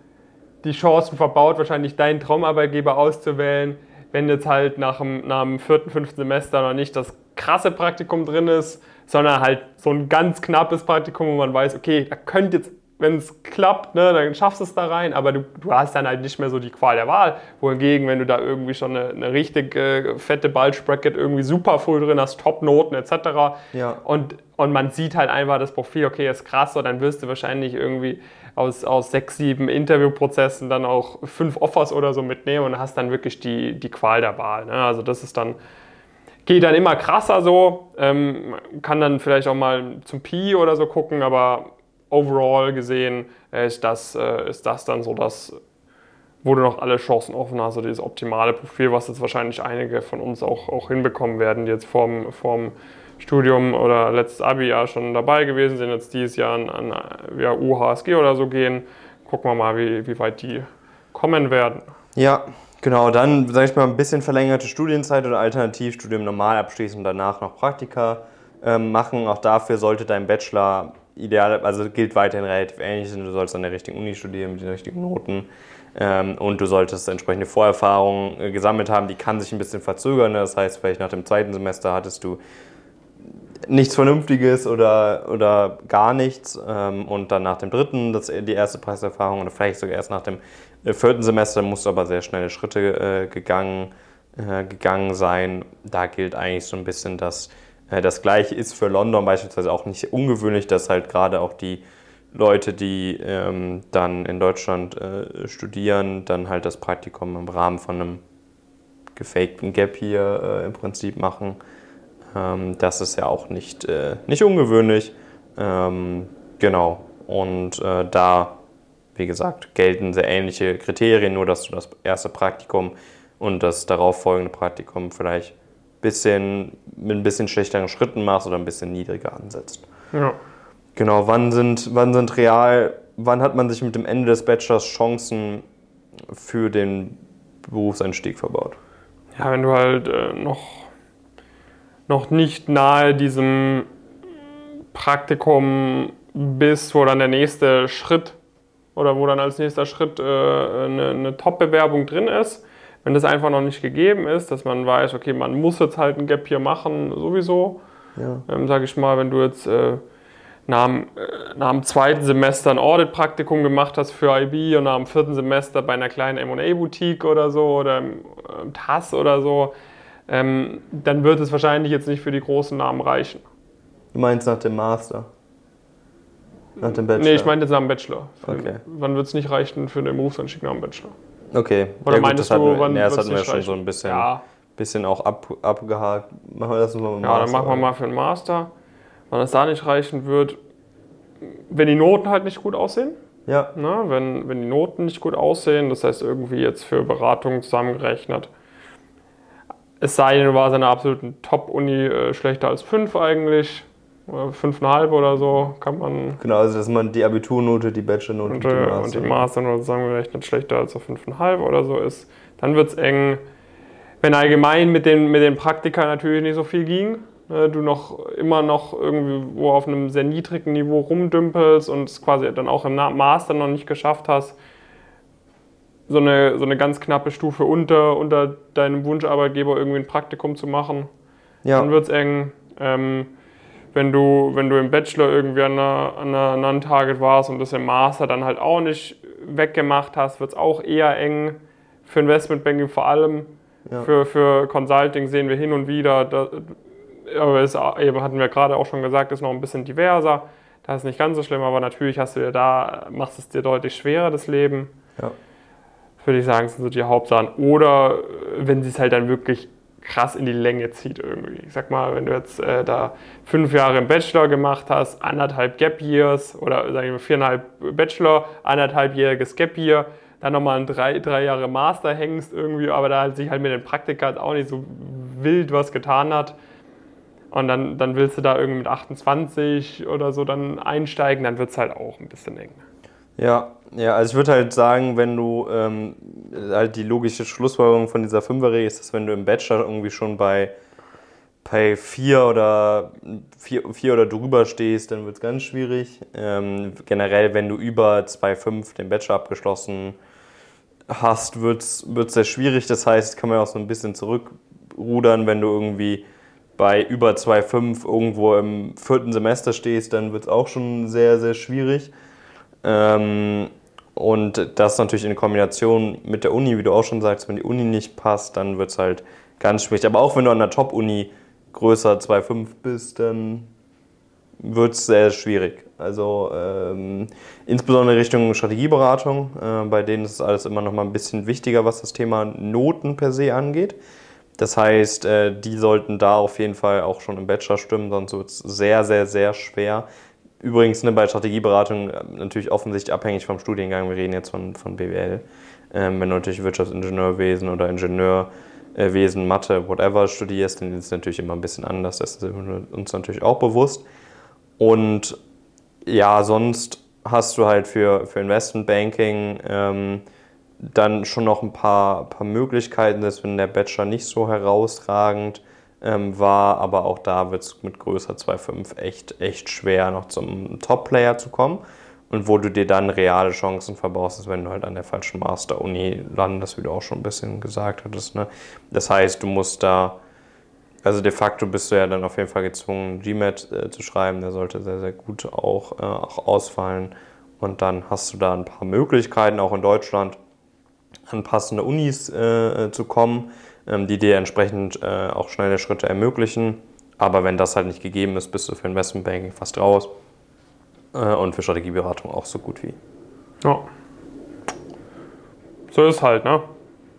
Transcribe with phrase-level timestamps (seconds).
[0.64, 3.78] die Chancen verbaut, wahrscheinlich deinen Traumarbeitgeber auszuwählen,
[4.12, 8.26] wenn jetzt halt nach dem, nach dem vierten, fünften Semester noch nicht das krasse Praktikum
[8.26, 12.58] drin ist, sondern halt so ein ganz knappes Praktikum, wo man weiß, okay, da könnte
[12.58, 15.96] jetzt wenn es klappt, ne, dann schaffst du es da rein, aber du, du, hast
[15.96, 17.36] dann halt nicht mehr so die Qual der Wahl.
[17.60, 22.00] Wohingegen, wenn du da irgendwie schon eine, eine richtig äh, fette Bulge-Bracket irgendwie super früh
[22.00, 23.58] drin hast, Top-Noten etc.
[23.74, 23.98] Ja.
[24.06, 27.28] Und, und man sieht halt einfach das Profil, okay, ist krass, so, dann wirst du
[27.28, 28.22] wahrscheinlich irgendwie
[28.56, 33.12] aus, aus sechs, sieben Interviewprozessen dann auch fünf Offers oder so mitnehmen und hast dann
[33.12, 34.66] wirklich die, die Qual der Wahl.
[34.66, 34.72] Ne?
[34.72, 35.56] Also das ist dann
[36.46, 40.86] geht dann immer krasser so, ähm, kann dann vielleicht auch mal zum Pi oder so
[40.86, 41.72] gucken, aber
[42.16, 45.54] overall gesehen äh, ist das, äh, ist das dann so das,
[46.44, 50.02] wo du noch alle Chancen offen hast, also dieses optimale Profil, was jetzt wahrscheinlich einige
[50.02, 52.72] von uns auch, auch hinbekommen werden, die jetzt vorm, vorm
[53.18, 56.94] Studium oder letztes Abi-Jahr schon dabei gewesen sind, jetzt dieses Jahr an, an
[57.40, 58.84] ja, UHSG oder so gehen.
[59.26, 60.62] Gucken wir mal, wie, wie weit die
[61.14, 61.82] kommen werden.
[62.16, 62.44] Ja,
[62.82, 63.10] genau.
[63.10, 67.56] Dann, sage ich mal, ein bisschen verlängerte Studienzeit oder Alternativstudium normal abschließen und danach noch
[67.56, 68.24] Praktika
[68.64, 69.28] ähm, machen.
[69.28, 73.14] Auch dafür sollte dein Bachelor ideal, also gilt weiterhin relativ ähnlich.
[73.14, 75.46] Du sollst an der richtigen Uni studieren mit den richtigen Noten
[75.98, 79.08] ähm, und du solltest entsprechende Vorerfahrungen äh, gesammelt haben.
[79.08, 80.34] Die kann sich ein bisschen verzögern.
[80.34, 82.40] Das heißt, vielleicht nach dem zweiten Semester hattest du
[83.68, 88.78] nichts Vernünftiges oder, oder gar nichts ähm, und dann nach dem dritten das, die erste
[88.78, 90.40] Preiserfahrung oder vielleicht sogar erst nach dem
[90.84, 93.94] äh, vierten Semester musst du aber sehr schnelle Schritte äh, gegangen,
[94.38, 95.66] äh, gegangen sein.
[95.84, 97.50] Da gilt eigentlich so ein bisschen das
[97.90, 101.84] das gleiche ist für London beispielsweise auch nicht ungewöhnlich, dass halt gerade auch die
[102.34, 108.02] Leute, die ähm, dann in Deutschland äh, studieren, dann halt das Praktikum im Rahmen von
[108.02, 108.20] einem
[109.16, 111.56] gefakten Gap hier äh, im Prinzip machen.
[112.36, 115.14] Ähm, das ist ja auch nicht, äh, nicht ungewöhnlich.
[115.58, 116.28] Ähm,
[116.60, 117.06] genau.
[117.26, 118.58] Und äh, da,
[119.16, 122.92] wie gesagt, gelten sehr ähnliche Kriterien, nur dass du das erste Praktikum
[123.40, 125.54] und das darauffolgende Praktikum vielleicht
[126.06, 129.86] bisschen, mit ein bisschen schlechteren Schritten machst oder ein bisschen niedriger ansetzt.
[130.14, 130.34] Ja.
[130.94, 134.86] Genau, wann sind, wann sind real, wann hat man sich mit dem Ende des Bachelors
[134.86, 135.64] Chancen
[136.32, 137.18] für den
[137.70, 138.74] Berufseinstieg verbaut?
[139.38, 140.86] Ja, wenn du halt äh, noch,
[142.08, 143.84] noch nicht nahe diesem
[144.94, 148.34] Praktikum bist, wo dann der nächste Schritt
[148.94, 152.66] oder wo dann als nächster Schritt äh, eine, eine Top-Bewerbung drin ist,
[153.06, 156.18] wenn das einfach noch nicht gegeben ist, dass man weiß, okay, man muss jetzt halt
[156.18, 157.80] ein Gap hier machen, sowieso.
[158.18, 158.42] Ja.
[158.50, 159.98] Ähm, Sage ich mal, wenn du jetzt äh,
[160.66, 164.98] nach, dem, äh, nach dem zweiten Semester ein Audit-Praktikum gemacht hast für IB und nach
[164.98, 168.26] dem vierten Semester bei einer kleinen M&A-Boutique oder so oder im,
[168.64, 169.74] im TAS oder so,
[170.28, 173.40] ähm, dann wird es wahrscheinlich jetzt nicht für die großen Namen reichen.
[174.14, 175.26] Du meinst nach dem Master?
[176.74, 177.24] Nach dem Bachelor?
[177.24, 178.30] Nee, ich meine jetzt nach dem Bachelor.
[178.48, 178.78] Okay.
[178.88, 181.12] Wann wird es nicht reichen für den Berufsanstieg nach dem Bachelor?
[181.56, 181.88] Okay.
[182.06, 184.42] Oder ja, meinst gut, du, wann ja, das hatten wir schon so ein bisschen, ja.
[184.76, 186.32] bisschen auch ab, abgehakt.
[186.54, 188.72] Machen wir das mal mit Ja, dann machen wir mal für den Master.
[189.30, 190.58] Wenn es da nicht reichen wird,
[191.70, 193.12] wenn die Noten halt nicht gut aussehen.
[193.48, 193.70] Ja.
[193.76, 198.50] Ne, wenn, wenn die Noten nicht gut aussehen, das heißt irgendwie jetzt für Beratung zusammengerechnet.
[200.00, 203.84] Es sei denn, in einer absoluten Top-Uni äh, schlechter als 5 eigentlich
[204.52, 206.38] fünfeinhalb oder so kann man.
[206.42, 209.04] Genau, also dass man die Abiturnote, die Bachelornote und, und, die Master.
[209.04, 212.30] und die Masternote zusammengerechnet schlechter als auf fünfeinhalb oder so ist.
[212.58, 213.38] Dann wird es eng.
[214.22, 218.26] Wenn allgemein mit den, mit den Praktika natürlich nicht so viel ging, ne, du noch
[218.30, 222.96] immer noch irgendwo auf einem sehr niedrigen Niveau rumdümpelst und es quasi dann auch im
[222.96, 224.58] Master noch nicht geschafft hast,
[226.08, 230.66] so eine, so eine ganz knappe Stufe unter, unter deinem Wunscharbeitgeber irgendwie ein Praktikum zu
[230.66, 231.08] machen,
[231.64, 231.80] ja.
[231.80, 232.52] dann wird es eng.
[232.80, 233.28] Ähm,
[233.96, 237.72] wenn du, wenn du im Bachelor irgendwie an einer, an einer Non-Target warst und das
[237.72, 241.56] im Master dann halt auch nicht weggemacht hast, wird es auch eher eng.
[242.04, 243.46] Für Investmentbanking vor allem.
[243.90, 244.02] Ja.
[244.02, 246.50] Für, für Consulting sehen wir hin und wieder, da,
[247.40, 250.44] aber es eben hatten wir gerade auch schon gesagt, ist noch ein bisschen diverser.
[250.84, 253.62] Das ist nicht ganz so schlimm, aber natürlich hast du ja da, machst es dir
[253.62, 254.90] deutlich schwerer, das Leben.
[255.22, 255.32] Ja.
[256.26, 257.48] Würde ich sagen, sind so die Hauptsachen.
[257.58, 258.20] Oder
[258.58, 259.70] wenn sie es halt dann wirklich
[260.06, 261.64] krass in die Länge zieht irgendwie.
[261.66, 265.78] Ich sag mal, wenn du jetzt äh, da fünf Jahre im Bachelor gemacht hast, anderthalb
[265.78, 267.64] Gap Years oder sagen wir viereinhalb
[267.96, 270.06] Bachelor, anderthalbjähriges Gap Year,
[270.42, 273.84] dann nochmal ein drei, drei Jahre Master hängst irgendwie, aber da sich halt mit den
[273.84, 274.86] Praktika auch nicht so
[275.40, 276.56] wild was getan hat.
[277.50, 281.70] Und dann, dann willst du da irgendwie mit 28 oder so dann einsteigen, dann wird
[281.70, 282.72] es halt auch ein bisschen eng.
[283.38, 286.16] Ja, ja, also ich würde halt sagen, wenn du ähm,
[286.54, 290.38] halt die logische Schlussfolgerung von dieser Fünferregel ist, dass wenn du im Bachelor irgendwie schon
[290.38, 290.72] bei,
[291.70, 293.12] bei vier oder
[293.58, 296.22] vier, vier oder drüber stehst, dann wird es ganz schwierig.
[296.34, 300.16] Ähm, generell, wenn du über 2,5 den Bachelor abgeschlossen
[301.08, 302.88] hast, wird es sehr schwierig.
[302.88, 306.26] Das heißt, kann man auch so ein bisschen zurückrudern, wenn du irgendwie
[306.78, 311.54] bei über 2,5 irgendwo im vierten Semester stehst, dann wird es auch schon sehr, sehr
[311.54, 312.12] schwierig.
[312.86, 313.70] Ähm,
[314.14, 317.64] und das natürlich in Kombination mit der Uni, wie du auch schon sagst, wenn die
[317.64, 319.24] Uni nicht passt, dann wird es halt
[319.60, 320.06] ganz schwierig.
[320.06, 321.32] Aber auch wenn du an der Top-Uni
[321.74, 323.68] größer 2,5 bist, dann
[324.60, 325.84] wird es sehr schwierig.
[325.98, 327.28] Also ähm,
[327.66, 332.02] insbesondere Richtung Strategieberatung, äh, bei denen ist alles immer noch mal ein bisschen wichtiger, was
[332.02, 333.96] das Thema Noten per se angeht.
[334.58, 338.34] Das heißt, äh, die sollten da auf jeden Fall auch schon im Bachelor stimmen, sonst
[338.34, 340.08] wird es sehr, sehr, sehr schwer.
[340.66, 344.10] Übrigens ne, bei Strategieberatung äh, natürlich offensichtlich abhängig vom Studiengang.
[344.10, 345.42] Wir reden jetzt von, von BWL.
[345.94, 351.54] Ähm, wenn du natürlich Wirtschaftsingenieurwesen oder Ingenieurwesen, Mathe, whatever studierst, dann ist es natürlich immer
[351.54, 352.18] ein bisschen anders.
[352.18, 354.08] Das ist uns natürlich auch bewusst.
[354.80, 355.38] Und
[356.08, 360.22] ja, sonst hast du halt für, für Investmentbanking ähm,
[360.80, 365.62] dann schon noch ein paar, paar Möglichkeiten, selbst wenn der Bachelor nicht so herausragend
[366.06, 370.80] ähm, war, aber auch da wird es mit größer 2,5 echt, echt schwer, noch zum
[370.80, 371.80] Top-Player zu kommen.
[372.30, 375.40] Und wo du dir dann reale Chancen verbaust, ist, wenn du halt an der falschen
[375.40, 378.36] Master-Uni landest, wie du auch schon ein bisschen gesagt hattest.
[378.36, 378.48] Ne?
[378.92, 380.20] Das heißt, du musst da,
[381.04, 384.42] also de facto bist du ja dann auf jeden Fall gezwungen, GMAT äh, zu schreiben.
[384.42, 387.16] Der sollte sehr, sehr gut auch, äh, auch ausfallen.
[387.60, 390.38] Und dann hast du da ein paar Möglichkeiten, auch in Deutschland,
[391.32, 393.52] an passende Unis äh, zu kommen
[393.88, 396.82] die dir entsprechend äh, auch schnelle Schritte ermöglichen.
[397.18, 400.10] Aber wenn das halt nicht gegeben ist, bist du für Investmentbanking fast raus
[401.14, 402.94] äh, und für Strategieberatung auch so gut wie.
[403.64, 403.80] Ja.
[405.92, 406.62] So ist halt, ne?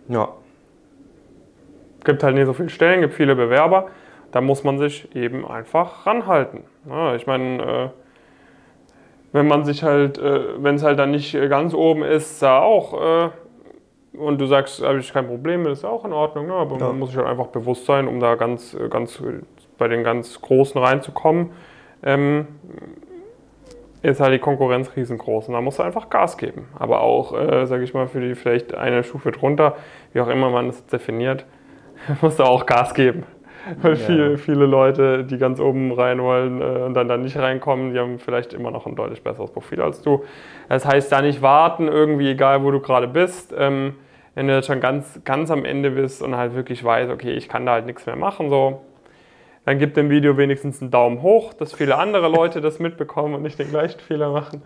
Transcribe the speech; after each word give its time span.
Ja. 0.07 0.29
Gibt 2.03 2.21
halt 2.21 2.35
nicht 2.35 2.45
so 2.45 2.53
viele 2.53 2.69
Stellen, 2.69 3.01
gibt 3.01 3.15
viele 3.15 3.35
Bewerber. 3.35 3.87
Da 4.31 4.41
muss 4.41 4.63
man 4.63 4.77
sich 4.77 5.13
eben 5.15 5.47
einfach 5.47 6.05
ranhalten. 6.05 6.63
Ja, 6.87 7.15
ich 7.15 7.25
meine, 7.25 7.63
äh, 7.63 7.89
wenn 9.31 9.47
man 9.47 9.65
sich 9.65 9.83
halt, 9.83 10.21
wenn 10.21 10.75
es 10.75 10.83
halt 10.83 10.99
dann 10.99 11.11
nicht 11.11 11.33
ganz 11.33 11.73
oben 11.73 12.03
ist, 12.03 12.41
da 12.41 12.59
auch 12.59 13.31
und 14.17 14.39
du 14.39 14.45
sagst, 14.45 14.83
habe 14.83 14.99
ich 14.99 15.11
kein 15.13 15.27
Problem 15.27 15.63
mit, 15.63 15.71
ist 15.71 15.85
auch 15.85 16.05
in 16.05 16.13
Ordnung, 16.13 16.47
ne? 16.47 16.53
aber 16.53 16.77
ja. 16.77 16.87
man 16.87 16.99
muss 16.99 17.09
sich 17.09 17.17
halt 17.17 17.27
einfach 17.27 17.47
bewusst 17.47 17.85
sein, 17.85 18.07
um 18.07 18.19
da 18.19 18.35
ganz, 18.35 18.75
ganz 18.89 19.21
bei 19.77 19.87
den 19.87 20.03
ganz 20.03 20.41
Großen 20.41 20.81
reinzukommen. 20.81 21.51
Ähm, 22.03 22.47
ist 24.01 24.21
halt 24.21 24.33
die 24.33 24.39
Konkurrenz 24.39 24.91
riesengroß 24.95 25.47
und 25.47 25.53
da 25.53 25.61
musst 25.61 25.79
du 25.79 25.83
einfach 25.83 26.09
Gas 26.09 26.37
geben. 26.37 26.67
Aber 26.77 27.01
auch, 27.01 27.37
äh, 27.37 27.65
sage 27.65 27.83
ich 27.83 27.93
mal, 27.93 28.07
für 28.07 28.21
die 28.21 28.35
vielleicht 28.35 28.73
eine 28.75 29.03
Stufe 29.03 29.31
drunter, 29.31 29.75
wie 30.13 30.21
auch 30.21 30.27
immer 30.27 30.49
man 30.49 30.67
das 30.67 30.85
definiert, 30.85 31.45
musst 32.21 32.39
du 32.39 32.43
auch 32.43 32.65
Gas 32.65 32.93
geben. 32.93 33.23
Weil 33.81 33.93
ja. 33.93 33.97
viele, 33.97 34.37
viele 34.37 34.65
Leute, 34.65 35.25
die 35.25 35.37
ganz 35.37 35.59
oben 35.59 35.91
rein 35.91 36.21
wollen 36.21 36.61
äh, 36.61 36.83
und 36.85 36.93
dann, 36.93 37.09
dann 37.09 37.21
nicht 37.23 37.37
reinkommen, 37.37 37.91
die 37.91 37.99
haben 37.99 38.17
vielleicht 38.19 38.53
immer 38.53 38.71
noch 38.71 38.85
ein 38.85 38.95
deutlich 38.95 39.23
besseres 39.23 39.51
Profil 39.51 39.81
als 39.81 40.01
du. 40.01 40.23
Das 40.69 40.85
heißt, 40.85 41.11
da 41.11 41.21
nicht 41.21 41.41
warten, 41.41 41.87
irgendwie 41.87 42.29
egal 42.29 42.63
wo 42.63 42.71
du 42.71 42.79
gerade 42.79 43.07
bist. 43.07 43.53
Ähm, 43.57 43.95
wenn 44.37 44.47
du 44.47 44.53
jetzt 44.53 44.67
schon 44.67 44.81
ganz, 44.81 45.19
ganz 45.23 45.49
am 45.49 45.65
Ende 45.65 45.89
bist 45.89 46.21
und 46.21 46.37
halt 46.37 46.53
wirklich 46.53 46.83
weißt, 46.83 47.09
okay, 47.09 47.31
ich 47.31 47.49
kann 47.49 47.65
da 47.65 47.71
halt 47.71 47.87
nichts 47.87 48.05
mehr 48.05 48.15
machen, 48.15 48.51
so, 48.51 48.81
dann 49.65 49.79
gib 49.79 49.95
dem 49.95 50.11
Video 50.11 50.37
wenigstens 50.37 50.79
einen 50.79 50.91
Daumen 50.91 51.23
hoch, 51.23 51.55
dass 51.55 51.73
viele 51.73 51.97
andere 51.97 52.27
Leute 52.27 52.61
das 52.61 52.77
mitbekommen 52.77 53.33
und 53.33 53.41
nicht 53.41 53.57
den 53.57 53.71
gleichen 53.71 53.99
Fehler 53.99 54.31
machen 54.31 54.61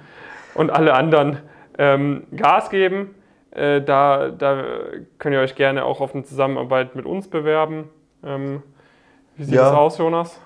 und 0.55 0.71
alle 0.71 0.93
anderen 0.93 1.37
ähm, 1.77 2.23
Gas 2.35 2.69
geben. 2.69 3.15
Äh, 3.51 3.79
da, 3.81 4.27
da 4.27 4.61
könnt 5.19 5.35
ihr 5.35 5.39
euch 5.39 5.55
gerne 5.55 5.85
auch 5.85 6.01
auf 6.01 6.13
eine 6.13 6.25
Zusammenarbeit 6.25 6.97
mit 6.97 7.05
uns 7.05 7.29
bewerben. 7.29 7.87
Ähm, 8.25 8.63
wie 9.37 9.45
sieht 9.45 9.55
ja. 9.55 9.69
das 9.69 9.73
aus, 9.73 9.97
Jonas? 9.97 10.37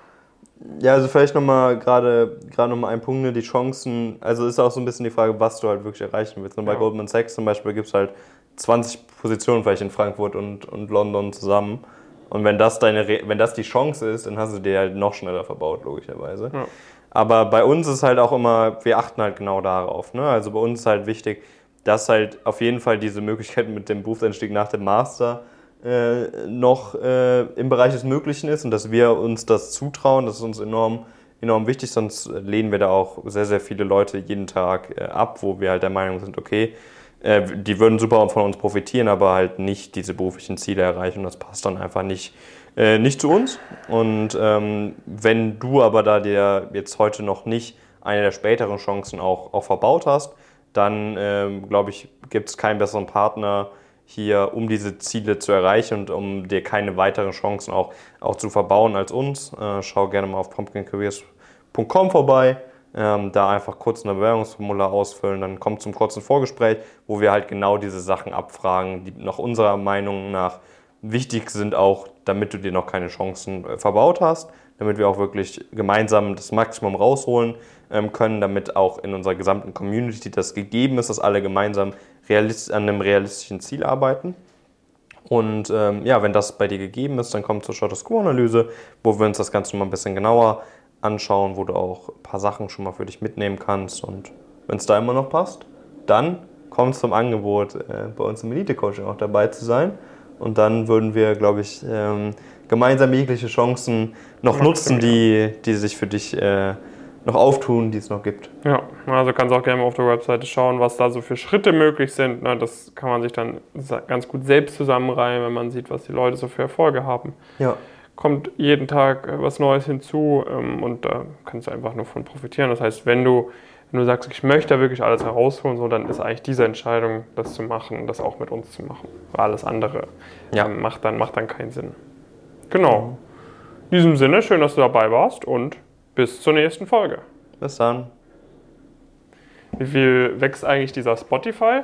Ja, 0.83 0.93
also 0.93 1.07
vielleicht 1.07 1.33
nochmal 1.33 1.79
gerade 1.79 2.37
gerade 2.51 2.69
nochmal 2.69 2.93
ein 2.93 3.01
Punkt, 3.01 3.23
ne, 3.23 3.33
die 3.33 3.41
Chancen, 3.41 4.17
also 4.21 4.45
ist 4.45 4.59
auch 4.59 4.69
so 4.69 4.79
ein 4.79 4.85
bisschen 4.85 5.03
die 5.03 5.09
Frage, 5.09 5.39
was 5.39 5.59
du 5.61 5.67
halt 5.67 5.83
wirklich 5.83 6.01
erreichen 6.01 6.43
willst. 6.43 6.59
Und 6.59 6.65
bei 6.65 6.73
ja. 6.73 6.77
Goldman 6.77 7.07
Sachs 7.07 7.33
zum 7.33 7.43
Beispiel 7.43 7.73
gibt 7.73 7.87
es 7.87 7.93
halt 7.95 8.11
20 8.55 9.07
Positionen 9.21 9.63
vielleicht 9.63 9.81
in 9.81 9.89
Frankfurt 9.89 10.35
und, 10.35 10.65
und 10.65 10.89
London 10.89 11.33
zusammen. 11.33 11.83
Und 12.29 12.43
wenn 12.43 12.57
das, 12.57 12.79
deine, 12.79 13.07
wenn 13.07 13.37
das 13.37 13.53
die 13.53 13.61
Chance 13.61 14.09
ist, 14.09 14.25
dann 14.25 14.37
hast 14.37 14.55
du 14.55 14.59
dir 14.59 14.79
halt 14.79 14.95
noch 14.95 15.13
schneller 15.13 15.43
verbaut, 15.43 15.83
logischerweise. 15.85 16.51
Ja. 16.53 16.65
Aber 17.11 17.45
bei 17.45 17.63
uns 17.63 17.87
ist 17.87 18.03
halt 18.03 18.19
auch 18.19 18.33
immer, 18.33 18.83
wir 18.83 18.97
achten 18.97 19.21
halt 19.21 19.37
genau 19.37 19.61
darauf. 19.61 20.13
Ne? 20.13 20.23
Also 20.23 20.51
bei 20.51 20.59
uns 20.59 20.81
ist 20.81 20.85
halt 20.85 21.05
wichtig, 21.05 21.43
dass 21.85 22.09
halt 22.09 22.45
auf 22.45 22.61
jeden 22.61 22.79
Fall 22.79 22.99
diese 22.99 23.21
Möglichkeit 23.21 23.69
mit 23.69 23.87
dem 23.87 24.03
Berufseinstieg 24.03 24.51
nach 24.51 24.67
dem 24.67 24.83
Master 24.83 25.43
äh, 25.83 26.47
noch 26.47 26.95
äh, 26.95 27.41
im 27.41 27.69
Bereich 27.69 27.93
des 27.93 28.03
Möglichen 28.03 28.49
ist 28.49 28.65
und 28.65 28.71
dass 28.71 28.91
wir 28.91 29.17
uns 29.17 29.45
das 29.45 29.71
zutrauen. 29.71 30.25
Das 30.25 30.37
ist 30.37 30.41
uns 30.41 30.59
enorm, 30.59 31.05
enorm 31.41 31.67
wichtig, 31.67 31.91
sonst 31.91 32.25
lehnen 32.27 32.71
wir 32.71 32.79
da 32.79 32.89
auch 32.89 33.19
sehr, 33.25 33.45
sehr 33.45 33.59
viele 33.59 33.83
Leute 33.83 34.17
jeden 34.17 34.47
Tag 34.47 34.95
äh, 34.97 35.03
ab, 35.03 35.41
wo 35.41 35.59
wir 35.59 35.69
halt 35.69 35.83
der 35.83 35.91
Meinung 35.91 36.19
sind, 36.19 36.37
okay, 36.37 36.73
äh, 37.25 37.43
die 37.55 37.79
würden 37.79 37.97
super 37.97 38.29
von 38.29 38.43
uns 38.43 38.57
profitieren, 38.57 39.07
aber 39.07 39.33
halt 39.33 39.57
nicht 39.57 39.95
diese 39.95 40.13
beruflichen 40.13 40.57
Ziele 40.57 40.83
erreichen. 40.83 41.23
Das 41.23 41.37
passt 41.37 41.65
dann 41.65 41.77
einfach 41.77 42.03
nicht, 42.03 42.35
äh, 42.77 42.99
nicht 42.99 43.19
zu 43.19 43.31
uns. 43.31 43.57
Und 43.87 44.37
ähm, 44.39 44.95
wenn 45.07 45.57
du 45.57 45.81
aber 45.81 46.03
da 46.03 46.19
dir 46.19 46.69
jetzt 46.73 46.99
heute 46.99 47.23
noch 47.23 47.45
nicht 47.45 47.77
eine 48.01 48.21
der 48.21 48.31
späteren 48.31 48.77
Chancen 48.77 49.19
auch, 49.19 49.53
auch 49.53 49.63
verbaut 49.63 50.05
hast, 50.05 50.35
dann 50.73 51.15
ähm, 51.17 51.67
glaube 51.67 51.89
ich, 51.89 52.09
gibt 52.29 52.49
es 52.49 52.57
keinen 52.57 52.77
besseren 52.77 53.07
Partner 53.07 53.69
hier, 54.05 54.51
um 54.53 54.69
diese 54.69 54.99
Ziele 54.99 55.39
zu 55.39 55.51
erreichen 55.51 56.01
und 56.01 56.09
um 56.11 56.47
dir 56.47 56.61
keine 56.61 56.95
weiteren 56.95 57.31
Chancen 57.31 57.73
auch, 57.73 57.91
auch 58.19 58.35
zu 58.35 58.51
verbauen 58.51 58.95
als 58.95 59.11
uns. 59.11 59.51
Äh, 59.53 59.81
schau 59.81 60.09
gerne 60.09 60.27
mal 60.27 60.37
auf 60.37 60.51
pumpkincareers.com 60.51 62.11
vorbei. 62.11 62.57
Ähm, 62.97 63.33
da 63.33 63.49
einfach 63.49 63.77
kurz 63.77 64.05
ein 64.05 64.15
Bewerbungsformular 64.15 64.91
ausfüllen, 64.91 65.41
dann 65.41 65.59
kommt 65.59 65.81
zum 65.81 65.93
kurzen 65.93 66.21
Vorgespräch, 66.21 66.77
wo 67.07 67.19
wir 67.19 67.31
halt 67.31 67.49
genau 67.49 67.77
diese 67.77 67.99
Sachen 67.99 68.33
abfragen, 68.33 69.03
die 69.03 69.11
nach 69.17 69.37
unserer 69.37 69.75
Meinung 69.75 70.31
nach 70.31 70.59
wichtig 71.01 71.49
sind, 71.49 71.75
auch 71.75 72.07
damit 72.23 72.53
du 72.53 72.57
dir 72.57 72.71
noch 72.71 72.87
keine 72.87 73.07
Chancen 73.07 73.65
äh, 73.65 73.77
verbaut 73.77 74.21
hast, 74.21 74.49
damit 74.77 74.97
wir 74.97 75.09
auch 75.09 75.17
wirklich 75.17 75.63
gemeinsam 75.71 76.35
das 76.35 76.53
Maximum 76.53 76.95
rausholen 76.95 77.55
ähm, 77.91 78.13
können, 78.13 78.41
damit 78.41 78.75
auch 78.75 78.99
in 78.99 79.13
unserer 79.13 79.35
gesamten 79.35 79.73
Community 79.73 80.31
das 80.31 80.53
gegeben 80.53 80.97
ist, 80.97 81.09
dass 81.09 81.19
alle 81.19 81.41
gemeinsam 81.41 81.93
realist 82.29 82.71
an 82.71 82.83
einem 82.83 83.01
realistischen 83.01 83.59
Ziel 83.59 83.83
arbeiten. 83.83 84.35
Und 85.27 85.71
ähm, 85.73 86.05
ja, 86.05 86.21
wenn 86.21 86.33
das 86.33 86.57
bei 86.57 86.67
dir 86.67 86.77
gegeben 86.77 87.17
ist, 87.17 87.33
dann 87.33 87.41
kommt 87.41 87.65
zur 87.65 87.73
Status 87.73 88.05
Quo-Analyse, 88.05 88.69
wo 89.03 89.17
wir 89.19 89.25
uns 89.25 89.37
das 89.37 89.51
Ganze 89.51 89.75
mal 89.75 89.85
ein 89.85 89.89
bisschen 89.89 90.13
genauer 90.13 90.61
anschauen, 91.01 91.55
wo 91.55 91.63
du 91.63 91.73
auch 91.73 92.09
ein 92.09 92.23
paar 92.23 92.39
Sachen 92.39 92.69
schon 92.69 92.85
mal 92.85 92.91
für 92.91 93.05
dich 93.05 93.21
mitnehmen 93.21 93.59
kannst. 93.59 94.03
Und 94.03 94.31
wenn 94.67 94.77
es 94.77 94.85
da 94.85 94.97
immer 94.97 95.13
noch 95.13 95.29
passt, 95.29 95.65
dann 96.05 96.39
kommt 96.69 96.95
es 96.95 96.99
zum 96.99 97.13
Angebot, 97.13 97.75
äh, 97.75 98.09
bei 98.15 98.23
uns 98.23 98.43
im 98.43 98.51
Elite-Coaching 98.51 99.05
auch 99.05 99.17
dabei 99.17 99.47
zu 99.47 99.63
sein. 99.63 99.97
Und 100.39 100.57
dann 100.57 100.87
würden 100.87 101.15
wir, 101.15 101.35
glaube 101.35 101.61
ich, 101.61 101.83
ähm, 101.89 102.31
gemeinsam 102.67 103.13
jegliche 103.13 103.47
Chancen 103.47 104.15
noch 104.41 104.59
nutzen, 104.61 104.99
die, 104.99 105.51
die 105.63 105.73
sich 105.75 105.95
für 105.95 106.07
dich 106.07 106.35
äh, 106.35 106.73
noch 107.25 107.35
auftun, 107.35 107.91
die 107.91 107.97
es 107.97 108.09
noch 108.09 108.21
gibt. 108.21 108.49
Ja, 108.63 108.83
also 109.07 109.33
kannst 109.33 109.53
auch 109.53 109.63
gerne 109.63 109.81
mal 109.81 109.87
auf 109.87 109.95
der 109.95 110.07
Webseite 110.07 110.45
schauen, 110.45 110.79
was 110.79 110.97
da 110.97 111.09
so 111.09 111.21
für 111.21 111.35
Schritte 111.37 111.71
möglich 111.71 112.13
sind. 112.13 112.43
Ne? 112.43 112.57
Das 112.57 112.93
kann 112.93 113.09
man 113.09 113.21
sich 113.23 113.31
dann 113.31 113.61
ganz 114.07 114.27
gut 114.27 114.45
selbst 114.45 114.75
zusammenreihen, 114.75 115.43
wenn 115.43 115.53
man 115.53 115.71
sieht, 115.71 115.89
was 115.89 116.03
die 116.03 116.11
Leute 116.11 116.37
so 116.37 116.47
für 116.47 116.63
Erfolge 116.63 117.03
haben. 117.03 117.33
Ja. 117.57 117.77
Kommt 118.15 118.49
jeden 118.57 118.87
Tag 118.87 119.27
äh, 119.27 119.41
was 119.41 119.59
Neues 119.59 119.85
hinzu 119.85 120.43
ähm, 120.49 120.83
und 120.83 121.05
da 121.05 121.25
kannst 121.45 121.67
du 121.67 121.71
einfach 121.71 121.93
nur 121.95 122.05
von 122.05 122.23
profitieren. 122.23 122.69
Das 122.69 122.79
heißt, 122.81 123.05
wenn 123.05 123.23
du, 123.23 123.51
wenn 123.91 123.99
du 123.99 124.05
sagst, 124.05 124.31
ich 124.31 124.41
möchte 124.43 124.75
da 124.75 124.79
wirklich 124.79 125.03
alles 125.03 125.23
herausholen, 125.23 125.77
so, 125.77 125.87
dann 125.87 126.07
ist 126.07 126.19
eigentlich 126.19 126.41
diese 126.43 126.63
Entscheidung, 126.65 127.25
das 127.35 127.53
zu 127.53 127.63
machen, 127.63 128.07
das 128.07 128.21
auch 128.21 128.39
mit 128.39 128.51
uns 128.51 128.71
zu 128.71 128.83
machen. 128.83 129.07
Weil 129.33 129.45
alles 129.45 129.63
andere 129.63 130.07
Ja. 130.53 130.65
ähm, 130.65 130.81
macht, 130.81 131.03
dann, 131.05 131.17
macht 131.17 131.35
dann 131.37 131.47
keinen 131.47 131.71
Sinn. 131.71 131.91
Genau. 132.69 133.17
In 133.91 133.97
diesem 133.97 134.15
Sinne, 134.15 134.41
schön, 134.41 134.61
dass 134.61 134.75
du 134.75 134.81
dabei 134.81 135.11
warst 135.11 135.45
und 135.45 135.77
bis 136.15 136.41
zur 136.41 136.53
nächsten 136.53 136.87
Folge. 136.87 137.19
Bis 137.59 137.77
dann. 137.77 138.07
Wie 139.77 139.85
viel 139.85 140.39
wächst 140.39 140.63
eigentlich 140.65 140.93
dieser 140.93 141.17
Spotify? 141.17 141.81